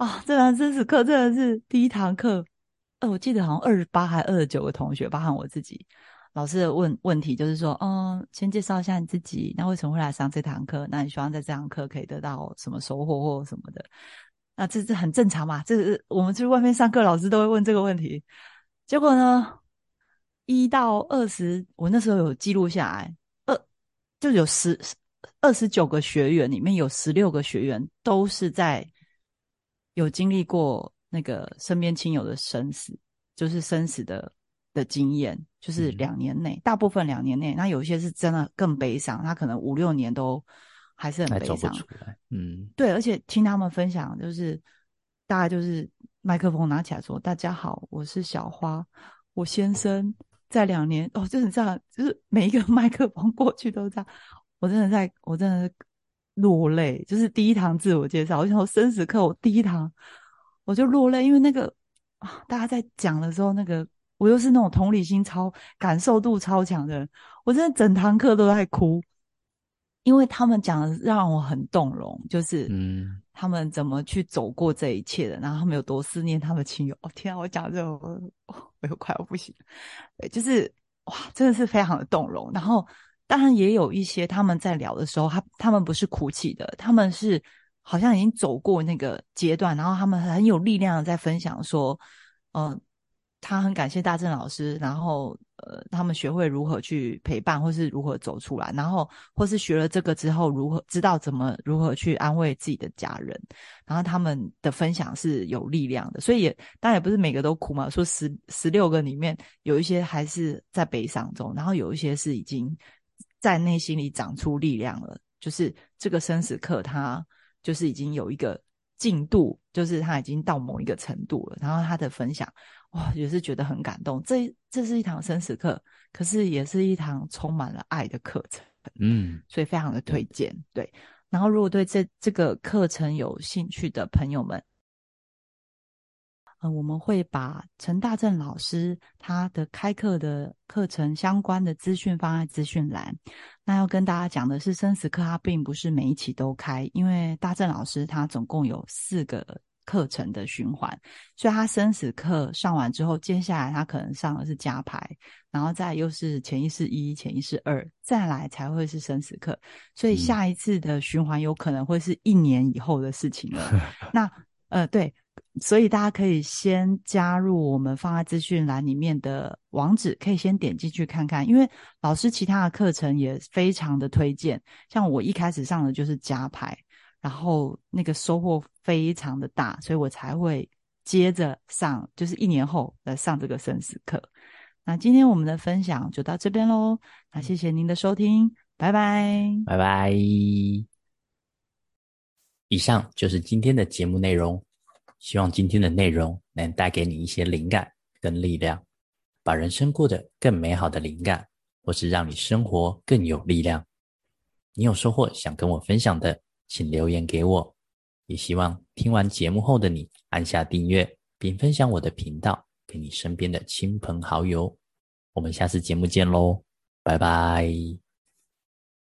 [0.05, 2.44] 啊，这堂生死课真的是第一堂课，
[2.98, 5.86] 呃，我记得好像二十八还二十九个同学，包含我自己，
[6.34, 10.86] 老师的问问题就是说，嗯，先介绍一下你自己，那为什么会来上这堂课？
[10.90, 13.82] 那你希望在这堂课可以得到什么收获或什么的？
[14.57, 15.62] 那这这很正常嘛？
[15.62, 18.22] 这是我们去外面上课，老师都会问这个问题。
[18.86, 19.59] 结果呢，
[20.44, 23.59] 一到二十，我那时候有记录下来，二
[24.20, 24.78] 就有十
[25.40, 28.86] 二十九个学员，里面有十六个学员都是在
[29.95, 32.97] 有经历过那个身边亲友的生死，
[33.34, 34.32] 就是生死的
[34.72, 40.45] 的经验，就是两年内，大部分两年内，那有一些是真的更悲伤，他可能五六年都。
[40.97, 41.74] 还是很悲伤，
[42.30, 44.59] 嗯，对，而且听他们分享，就是
[45.26, 45.90] 大概就是
[46.20, 48.86] 麦克风拿起来说：“大家好，我是小花，
[49.32, 50.14] 我先生
[50.49, 54.07] 在两年哦，就是这样，就是每一个 麦克风过去都这样，
[54.61, 55.74] 我真的在，我真的是
[56.35, 57.05] 落泪。
[57.07, 59.91] 就是第一堂自我介绍，我想说生死课，我第一堂
[60.64, 61.72] 我就落泪，因为那个
[62.18, 63.87] 啊，大家在讲的时候，那个
[64.18, 67.09] 我又是那种同理心超、感受度超强的人，
[67.45, 69.03] 我真的整堂课都在哭。”
[70.05, 76.95] 因为他们讲的让我很动容，就是嗯，他们怎么去走过这一切的，然后他们有多思念他们亲友。
[77.01, 77.99] 哦天啊，我讲这我
[78.47, 79.55] 我又快要不行。
[80.18, 80.70] 对，就是
[81.05, 82.51] 哇，真的是非常的动容。
[82.53, 82.87] 然后
[83.27, 87.43] 当然也有一些他们在聊的时候，他他们不是哭泣的，他们是
[87.83, 91.99] 好像已经走过那个阶段，然后他们很有力量的在分享说，
[92.53, 92.81] 嗯。
[93.47, 103.39] 他很感谢大正老师，然后呃，他们学会如何去陪伴，或是如何走出来，然后或是学了这个之后，如何知道怎么如何去安慰自己的家人，
[103.85, 112.75] 然后他们的分享是有力量的，所以也当然也不是每个都哭嘛，说十十六个里面有一些还是在悲伤中，然后有一些是已经
[113.45, 117.22] 在内心里长出力量了，就是这个生死课，他
[117.62, 118.59] 就是已经有一个
[118.97, 122.51] 进度，就是他已经到某一个程度了，然后他的分享。
[122.92, 124.22] 哇，也是觉得很感动。
[124.22, 125.78] 这这是一堂生死课，
[126.11, 128.64] 可是也是一堂充满了爱的课程。
[128.99, 130.51] 嗯，所以非常的推荐。
[130.72, 130.90] 对，
[131.28, 134.64] 然后如果对这这个课程有兴趣的朋友们，
[136.64, 143.14] 呃，我们会把陈大正老师他的开课的课程相关的资讯放在资讯栏。
[143.66, 149.46] 那要跟大家讲的是，生死课它并不是每一期都开，因为大正老师他总共有四个。
[149.86, 150.98] 课程的循环，
[151.36, 154.98] 所以他生死课上完之后，接下来他可能上的是加牌，
[155.50, 159.54] 然后再又是潜意识一、潜意识二，再来才会是生死课。
[159.94, 163.70] 所以下一次的循环有可能会是一年以后的事情了。
[164.10, 164.26] 那
[164.70, 165.14] 呃，对，
[165.61, 171.68] 所以大家可以先加入我们放在资讯栏里面的网址，可以先点进去看看，因为
[172.01, 174.62] 老师其他的课程也非常的推荐。
[174.89, 176.76] 像我一开始上的就是加牌。
[177.20, 180.68] 然后那个收获非常的大，所以我才会
[181.05, 184.22] 接着上，就是一年后来上这个生死课。
[184.85, 186.99] 那今天我们的分享就到这边喽，
[187.32, 190.11] 那谢谢您的收听，拜拜，拜拜。
[192.68, 194.62] 以上就是今天的节目内容，
[195.25, 198.85] 希望今天的内容能带给你一些灵感跟力量，
[199.43, 201.49] 把人生过得更美好的灵感，
[201.83, 203.83] 或是让你生活更有力量。
[204.75, 207.75] 你有收获想跟我分享的，请留言给我。
[208.27, 214.77] 也希望听完节目后的你按下订阅，并分享我的频道给你身边的亲朋好友。
[215.33, 216.62] 我们下次节目见喽，
[217.03, 218.03] 拜拜。